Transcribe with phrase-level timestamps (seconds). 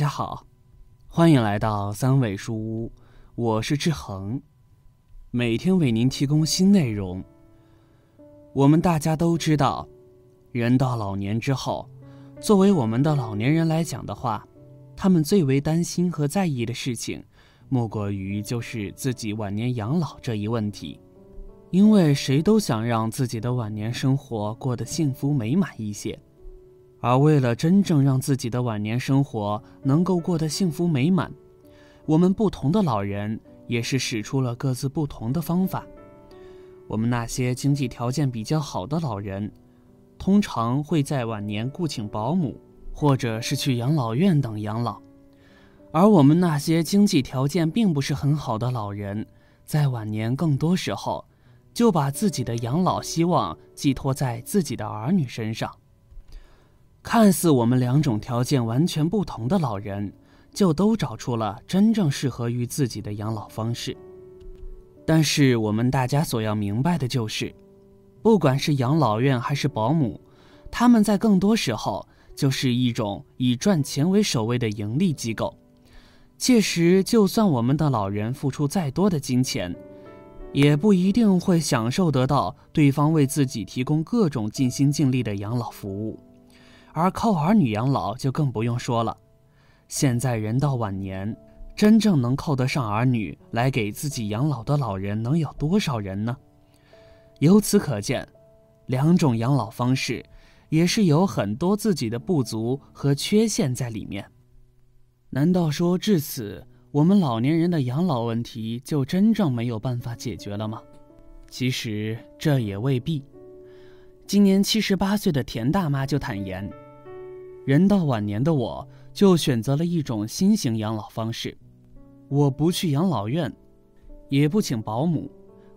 [0.00, 0.46] 家好，
[1.08, 2.90] 欢迎来到三味书屋，
[3.34, 4.40] 我是志恒，
[5.30, 7.22] 每天为您提供新内容。
[8.54, 9.86] 我们大家都知道，
[10.52, 11.86] 人到老年之后，
[12.40, 14.48] 作为我们的老年人来讲的话，
[14.96, 17.22] 他们最为担心和在意的事情，
[17.68, 20.98] 莫过于就是自己晚年养老这一问题，
[21.70, 26.18] 因为谁都想让自己的晚年生活过得幸福美满一些。
[27.00, 31.32] 而为了真正让自己的晚年生活能够过得幸福美满，
[32.04, 35.86] 我们不同的老人也是使出了各自不同的方法。
[36.86, 39.50] 我们那些经济条件比较好的老人，
[40.18, 42.60] 通常会在晚年雇请保姆，
[42.92, 45.00] 或者是去养老院等养老；
[45.92, 49.26] 而我们那些经济条件并不是很好的老人，
[49.64, 51.24] 在晚年更多时候
[51.72, 55.72] 就把自己的养老希望寄托在自己的儿女身上。
[57.02, 60.12] 看似我们两种条件完全不同的老人，
[60.52, 63.96] 就都找出了真正适合于自己的养老方式。
[65.06, 67.52] 但是我们大家所要明白的就是，
[68.22, 70.20] 不管是养老院还是保姆，
[70.70, 72.06] 他们在更多时候
[72.36, 75.56] 就是一种以赚钱为首位的盈利机构。
[76.36, 79.74] 届时，就算我们的老人付出再多的金钱，
[80.52, 86.18] 也不一定会享受得到对方为自己提供各种尽心尽力的养老服务。
[86.92, 89.16] 而靠儿女养老就更不用说了。
[89.88, 91.36] 现在人到晚年，
[91.74, 96.36] 真正能靠得上儿女来给自己养老的老人能有多少人呢？
[97.38, 98.28] 由此可见，
[98.86, 100.24] 两种养老方式
[100.68, 104.30] 也是有很多自己的不足和缺陷在里面。
[105.30, 110.82] 难道说至此，我们老年人的养老问题就真正没有办法解决了吗？
[111.48, 113.24] 其实这也未必。
[114.30, 116.70] 今年七十八岁的田大妈就坦言。
[117.66, 121.58] 人到晚年的我，就选择了一种新型养老方式。
[122.28, 123.52] 我不去养老院，
[124.28, 125.28] 也不请保姆，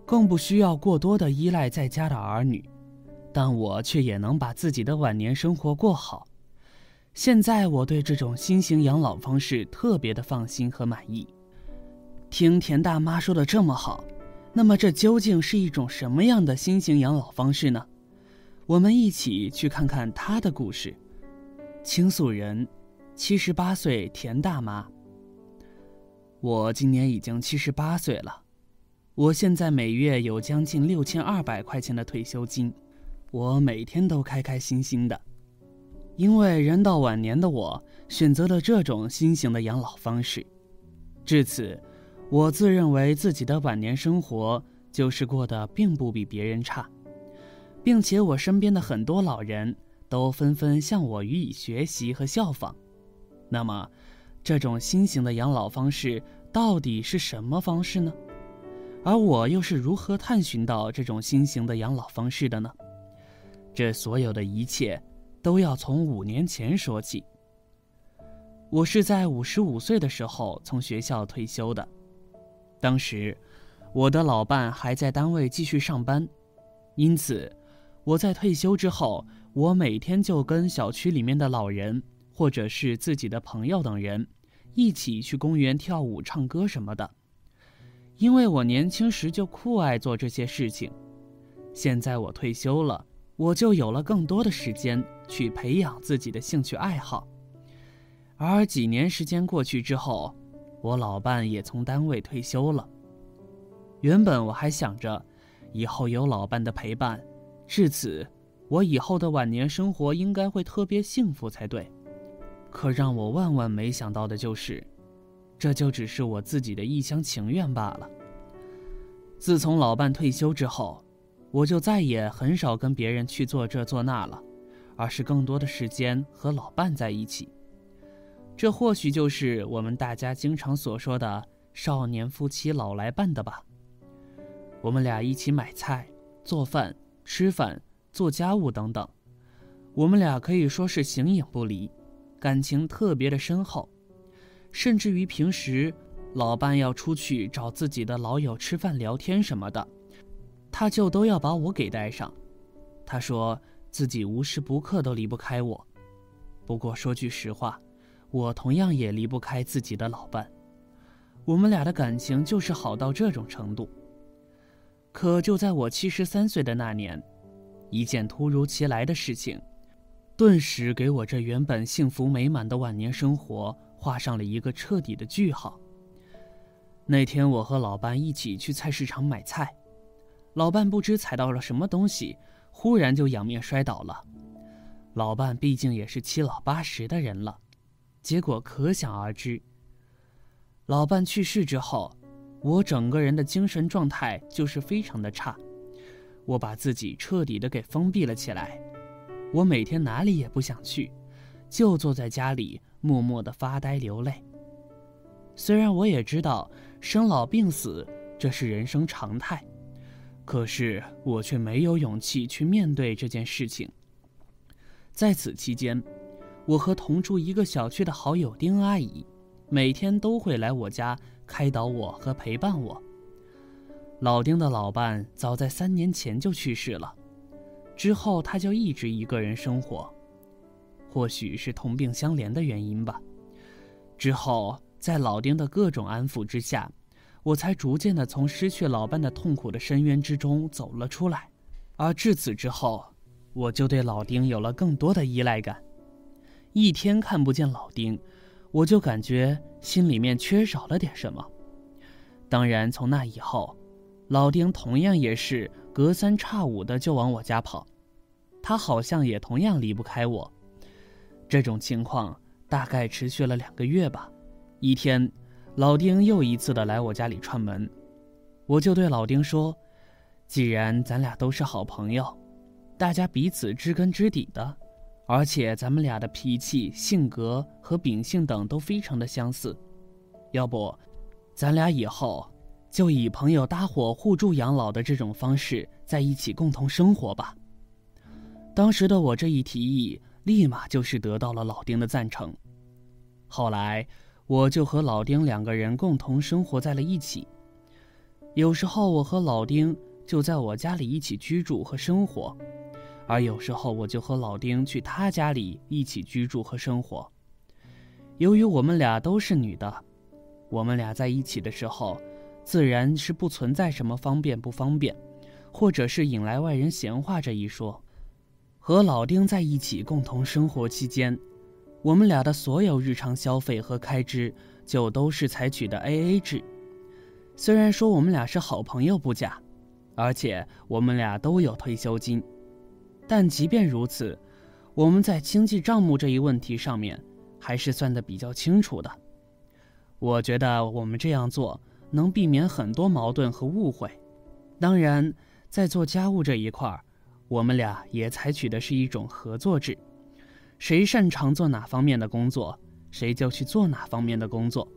[0.06, 2.64] 更不需要过多的依赖在家的儿女，
[3.34, 6.28] 但我却也能把自己的晚年生活过好。
[7.16, 11.28] 现在我对这种新型养老方式特别的放心和满意。
[12.30, 14.04] 听田大妈说的这么好，
[14.54, 17.84] 那么这究竟是一种什么样的新型养老方式呢？
[18.66, 20.96] 我们一起去看看他的故事。
[21.84, 22.66] 倾诉人，
[23.14, 24.88] 七十八岁田大妈。
[26.40, 28.42] 我今年已经七十八岁了，
[29.16, 32.74] 我现在每月有将近六千二百块钱的退休金，
[33.32, 35.22] 我每天都开开心心的，
[36.16, 40.46] 因为人到晚年的我选择了这种新型的养老方式。
[41.26, 41.78] 至此，
[42.30, 46.90] 我自认为自己的晚年生活就是过得并不比别人差，
[47.84, 49.76] 并且我身边的很多老人。
[50.10, 52.76] 都纷纷向我予以学习和效仿。
[53.50, 53.90] 那么，
[54.44, 56.22] 这种新型的养老方式
[56.52, 58.14] 到底是什么方式呢？
[59.04, 62.72] 而我又是如何探寻到这种新型的养老方式的呢？
[63.74, 65.02] 这所有的一切
[65.42, 67.24] 都要从五年前说起。
[68.70, 71.88] 我是在五十五岁的时候从学校退休的，
[72.80, 73.36] 当时
[73.94, 76.30] 我的老伴还在单位继续上班，
[76.94, 77.52] 因此
[78.04, 79.26] 我在退休之后。
[79.56, 82.02] 我每天就跟小区里面的老人，
[82.34, 84.28] 或者是自己的朋友等人，
[84.74, 87.08] 一起去公园跳舞、唱歌什么的。
[88.18, 90.92] 因为我年轻时就酷爱做这些事情，
[91.72, 93.06] 现在我退休了，
[93.36, 97.28] 我就有了更多的时间去培养自己的兴趣爱好。
[98.38, 100.36] 而几年时间过去之后，
[100.82, 102.90] 我老伴也从单位退休了。
[104.02, 105.24] 原本我还想着，
[105.74, 107.24] 以后有老伴的陪伴，
[107.68, 108.26] 至此。
[108.70, 111.92] 我以后的晚年生活应该会特别幸福才对，
[112.72, 114.84] 可让我万万没想到的就是，
[115.60, 118.10] 这就只是我自己的一厢情愿罢了。
[119.38, 121.04] 自从老伴退休之后，
[121.52, 124.42] 我就再也很少跟别人去做这做那了，
[124.96, 127.50] 而是更多的时间和老伴在一起。
[128.58, 131.44] 这或许就是我们大家经常所说的
[131.74, 133.62] “少年夫妻老来伴”的吧。
[134.82, 136.08] 我们俩一起买菜、
[136.44, 137.82] 做饭、吃饭。
[138.12, 139.10] 做家务等等，
[139.96, 141.90] 我们俩可以说是形影不离，
[142.40, 143.90] 感情特别的深厚，
[144.72, 145.92] 甚至于平时
[146.36, 149.88] 老伴要出去找自己的老友吃饭聊天什么的，
[150.72, 152.32] 他就都要把我给带上。
[153.04, 153.60] 他说
[153.90, 155.88] 自己无时不刻都离不开我。
[156.68, 157.82] 不过说句实话，
[158.30, 160.48] 我同样也离不开自己的老伴。
[161.46, 163.90] 我们俩的感情就是好到这种程度。
[165.14, 167.22] 可就在我七十三岁的那年。
[167.90, 169.62] 一件突如其来的事情，
[170.36, 175.80] 顿时给我这原本幸福美满的晚年生活画上了一个彻底的句号。
[177.06, 179.72] 那天我和老伴一起去菜市场买菜，
[180.56, 182.36] 老伴不知踩到了什么东西，
[182.72, 184.20] 忽然就仰面摔倒了。
[185.14, 187.56] 老伴毕竟也是七老八十的人了，
[188.24, 189.62] 结果可想而知。
[190.88, 192.12] 老伴去世之后，
[192.64, 195.54] 我整个人的精神状态就是非常的差，
[196.46, 198.80] 我把自己彻底的给封闭了起来，
[199.54, 201.12] 我每天哪里也不想去，
[201.70, 204.42] 就坐在家里默默的发呆流泪。
[205.56, 206.72] 虽然我也知道
[207.02, 208.08] 生老病死
[208.40, 209.62] 这是人生常态，
[210.46, 213.92] 可是我却没有勇气去面对这件事情。
[215.12, 216.02] 在此期间，
[216.66, 219.28] 我和同住一个小区的好友丁阿姨，
[219.70, 223.02] 每天都会来我家开导我和陪伴我。
[224.20, 227.14] 老丁的老伴早在三年前就去世了，
[227.96, 230.14] 之后他就一直一个人生活，
[231.12, 233.22] 或许是同病相怜的原因吧。
[234.18, 234.78] 之后。
[235.04, 236.90] 在老丁的各种安抚之下，
[237.44, 241.50] 我才逐渐的从失去老伴的痛苦的深渊之中走了出来。
[241.98, 243.04] 而至此之后，
[243.52, 245.84] 我就对老丁有了更多的依赖感。
[246.72, 248.18] 一天看不见老丁，
[248.74, 251.48] 我就感觉心里面缺少了点什么。
[252.50, 253.78] 当然，从那以后，
[254.30, 257.86] 老丁同样也是隔三差五的就往我家跑，
[258.64, 260.52] 他好像也同样离不开我。
[261.48, 262.36] 这种情况
[262.68, 264.28] 大概持续了两个月吧。
[264.80, 265.32] 一天，
[265.76, 267.88] 老丁又一次的来我家里串门，
[268.66, 269.76] 我就对老丁说
[270.48, 272.26] ：“既然咱俩都是好朋友，
[272.98, 274.76] 大家彼此知根知底的，
[275.34, 279.76] 而且咱们俩的脾气、性格和秉性等都非常的相似，
[280.52, 280.94] 要不，
[281.56, 282.48] 咱俩以后
[282.92, 287.56] 就以朋友搭伙互助养老的这种方式在一起共同生活吧。”
[288.76, 292.56] 当时的我这一提议，立马就是得到了老丁的赞成。
[293.48, 294.06] 后来。
[294.46, 297.48] 我就和老丁两个人共同生活在了一起。
[298.56, 299.96] 有时候我和老丁
[300.28, 302.56] 就在我家里一起居住和生活，
[303.28, 307.30] 而有时候我就和老丁去他家里一起居住和生活。
[308.38, 310.04] 由于我们俩都是女的，
[310.70, 312.20] 我们俩在一起的时候，
[312.64, 315.16] 自然是不存在什么方便不方便，
[315.72, 318.02] 或者是引来外人闲话这一说。
[318.80, 321.40] 和老丁在一起共同生活期间。
[322.02, 324.54] 我们俩的所有日常消费和开支
[324.86, 326.62] 就都是采取的 A A 制。
[327.56, 329.58] 虽然说我们俩是好朋友不假，
[330.16, 332.44] 而且我们俩都有退休金，
[333.28, 334.38] 但即便如此，
[334.94, 337.20] 我们在经济账目这一问题上面
[337.60, 339.12] 还是算得比较清楚的。
[340.20, 341.80] 我觉得我们这样做
[342.12, 344.10] 能避免很多矛盾和误会。
[344.80, 345.34] 当然，
[345.70, 347.02] 在做家务这一块儿，
[347.48, 349.98] 我们俩也采取的是一种合作制。
[350.78, 352.78] 谁擅长做哪方面的工作，
[353.10, 354.88] 谁就去做哪方面的工作，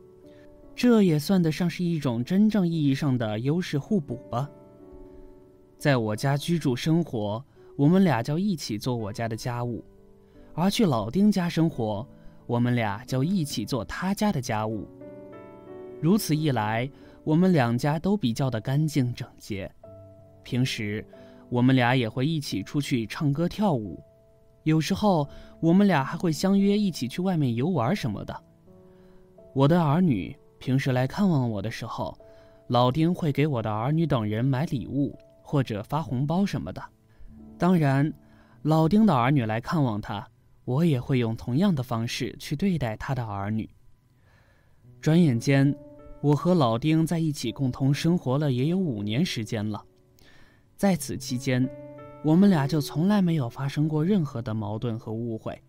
[0.75, 4.49] 这也算得上是一种真正意义上的优势互补吧。
[5.77, 7.43] 在我家居住生活，
[7.77, 9.83] 我们俩就一起做我家的家务；
[10.55, 12.05] 而去老丁家生活，
[12.47, 14.87] 我们俩就一起做他家的家务。
[16.01, 16.89] 如此一来，
[17.23, 19.71] 我们两家都比较的干净整洁。
[20.41, 21.05] 平时，
[21.49, 24.03] 我们俩也会一起出去唱歌跳舞。
[24.63, 25.29] 有时候
[25.59, 28.43] 我们俩还会相约一起去外面游玩什么的。
[29.53, 32.17] 我的儿女平时来看望我的时候，
[32.69, 36.81] 老丁会给我的儿女等人买礼物或者发红包什么的。
[37.57, 38.13] 当然，
[38.61, 40.29] 老丁的儿女来看望他，
[40.63, 43.69] 我也会用同样的方式去对待他的儿女。
[45.01, 45.75] 转眼间，
[46.21, 49.83] 我和老丁在一起共同生活了也有五年时间了，
[50.75, 51.67] 在此期间。
[52.23, 55.61] 我们俩就从来没有发生过任何的矛盾和误会。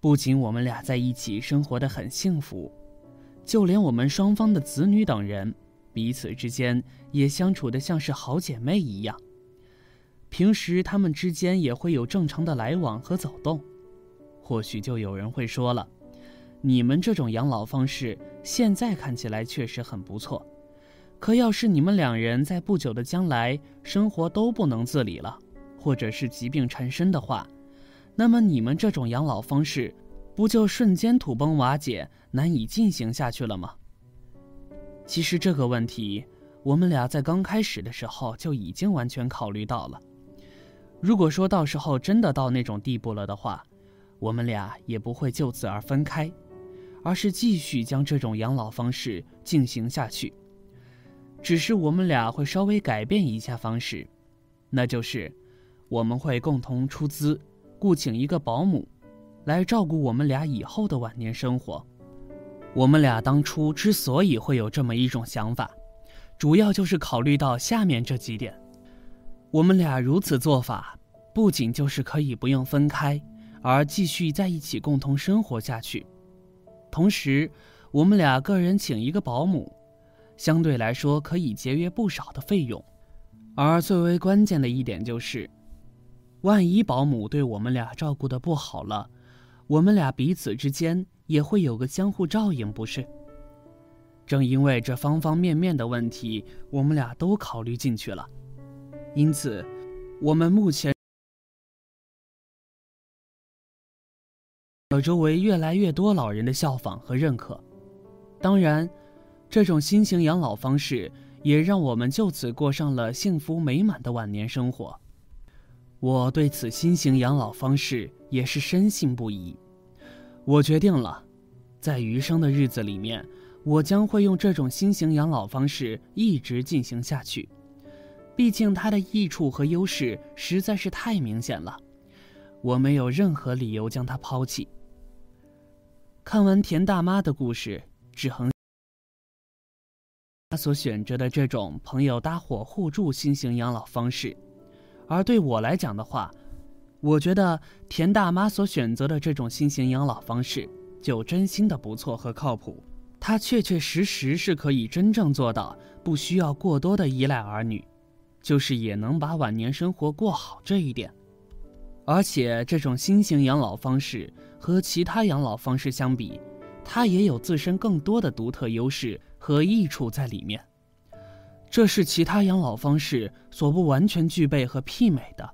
[0.00, 2.70] 不仅我们俩在一起生活的很幸福，
[3.44, 5.54] 就连我们双方的子女等人，
[5.92, 9.18] 彼此之间也相处的像是好姐妹一样。
[10.28, 13.60] 平时他们之间也会有正常的来往和走动。
[14.42, 15.88] 或许就有人会说了
[16.60, 20.46] ：“你们这种养老方式现在看起来确实很不错。”
[21.18, 25.38] 可要是你们两人在不久的将来生活都不能自理了，
[25.80, 27.48] 或者是疾病缠身的话，
[28.14, 29.94] 那么你们这种养老方式，
[30.34, 33.72] 不就瞬间土崩瓦解，难以进行下去了吗？
[35.06, 36.22] 其实这个问题，
[36.62, 39.98] 我们俩在刚开始的时候就已经完全考虑到了。
[41.00, 43.62] 如果说到时候真的到那种地步了的话，
[44.18, 46.30] 我们俩也不会就此而分开，
[47.04, 50.32] 而是继续将这种养老方式进行下去。
[51.42, 54.08] 只是我们俩会稍微改变一下方式，
[54.70, 55.32] 那就是
[55.88, 57.40] 我们会共同出资，
[57.78, 58.88] 雇请一个保姆，
[59.44, 61.86] 来照顾我们俩以后的晚年生活。
[62.74, 65.70] 我们俩当初之所以会有这么一种想法，
[66.38, 68.58] 主要就是考虑到下面这几点。
[69.50, 70.98] 我们俩如此做法，
[71.34, 73.20] 不仅就是可以不用分开，
[73.62, 76.06] 而继续在一起共同生活下去。
[76.90, 77.50] 同时，
[77.90, 79.72] 我们俩个人请一个保姆，
[80.36, 82.82] 相对来说可以节约不少的费用。
[83.54, 85.48] 而最为关键的一点就是，
[86.42, 89.08] 万一保姆对我们俩照顾的不好了，
[89.66, 93.06] 我们俩彼此之间也会有个相互照应，不是？
[94.26, 98.28] 正因为这方方面面的问题，我们俩都考虑进去了。
[99.16, 99.64] 因此，
[100.20, 100.92] 我们目前
[104.90, 107.58] 有周围越来越多老人的效仿和认可。
[108.42, 108.86] 当然，
[109.48, 111.10] 这种新型养老方式
[111.42, 114.94] 也让我们就此过上了幸福美满的晚年生活。
[115.98, 119.56] 我对此新型养老方式也是深信不疑。
[120.44, 121.24] 我决定了，
[121.80, 123.26] 在余生的日子里面，
[123.64, 127.48] 我将会用这种新型养老方式一直进行下去。
[128.36, 131.74] 毕竟它的益处和优势实在是太明显了，
[132.62, 134.68] 我没有任何理由将它抛弃。
[136.22, 138.50] 看完田大妈的故事，志恒
[140.50, 144.36] 他所选择的这种朋友搭伙互助新型养老方式，
[145.08, 146.30] 而对我来讲的话，
[147.00, 150.68] 我觉得田大妈所选择的这种新型养老方式
[151.00, 152.82] 就真心的不错和靠谱，
[153.18, 157.84] 它确确实实是可以真正做到不需要过多的依赖儿女。
[158.46, 161.12] 就是也能把晚年生活过好这一点，
[162.04, 166.40] 而且这种新型养老方式和其他养老方式相比，
[166.84, 170.64] 它也有自身更多的独特优势和益处在里面，
[171.68, 175.50] 这是其他养老方式所不完全具备和媲美的。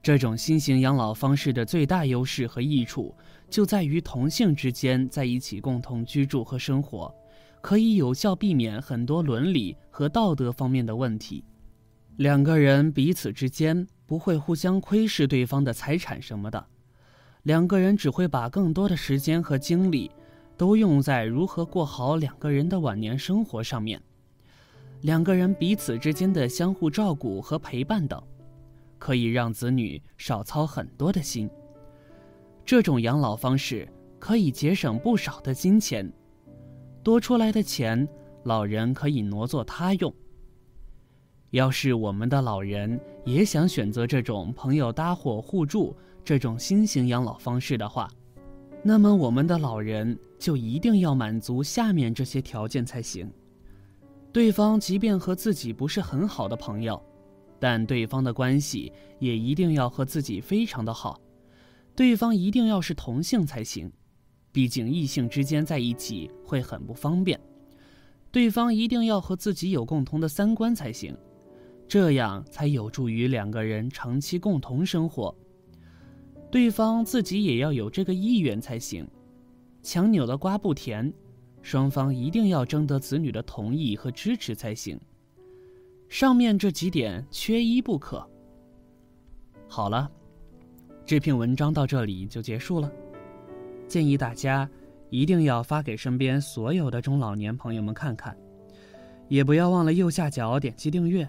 [0.00, 3.12] 这种新型养老方式的最大优势和益处
[3.50, 7.12] 就在于同性之间在一起共同居住和生活，
[7.60, 11.44] 可以有效避免很多伦理和道德方面的问题。
[12.18, 16.66] 两个人彼此之间不会互相窥视对方的财产什么的，
[17.44, 20.10] 两个人只会把更多的时间和精力
[20.56, 24.02] 都用在如何过好两个人的晚年生活上面。
[25.02, 28.20] 两个人彼此之间的相互照顾和陪伴等，
[28.98, 31.48] 可以让子女少操很多的心。
[32.66, 36.12] 这种养老方式可以节省不少的金钱，
[37.04, 38.08] 多出来的钱，
[38.42, 40.12] 老人可以挪作他用。
[41.50, 48.06] 要是我们的老人也想选择这种朋友搭伙互助这种新型养老方式的话，
[48.82, 53.30] 那么我们的老人就一定要满足下面这些条件才行：
[54.30, 57.02] 对方即便和自己不是很好的朋友，
[57.58, 61.18] 但对方的关系也一定要和自己非常的好；
[61.96, 63.90] 对方一定要是同性才行，
[64.52, 67.38] 毕竟异性之间在一起会很不方便；
[68.30, 71.16] 对方一定要和自己有共同的三观才行。
[71.88, 75.34] 这样才有助于两个人长期共同生活。
[76.50, 79.08] 对方自己也要有这个意愿才行，
[79.82, 81.12] 强扭的瓜不甜，
[81.62, 85.00] 双方一定要征得子女的同意和支持才行。
[86.08, 88.26] 上面这几点缺一不可。
[89.66, 90.10] 好了，
[91.04, 92.90] 这篇文章到这里就结束了。
[93.86, 94.68] 建议大家
[95.10, 98.36] 一定要发给身边所有的中老年朋友们看看，
[99.28, 101.28] 也不要忘了右下角点击订阅。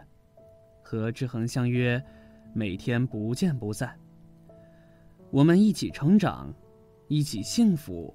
[0.89, 2.03] 和志恒相约，
[2.51, 3.95] 每天不见不散。
[5.29, 6.51] 我们一起成长，
[7.07, 8.11] 一起幸福。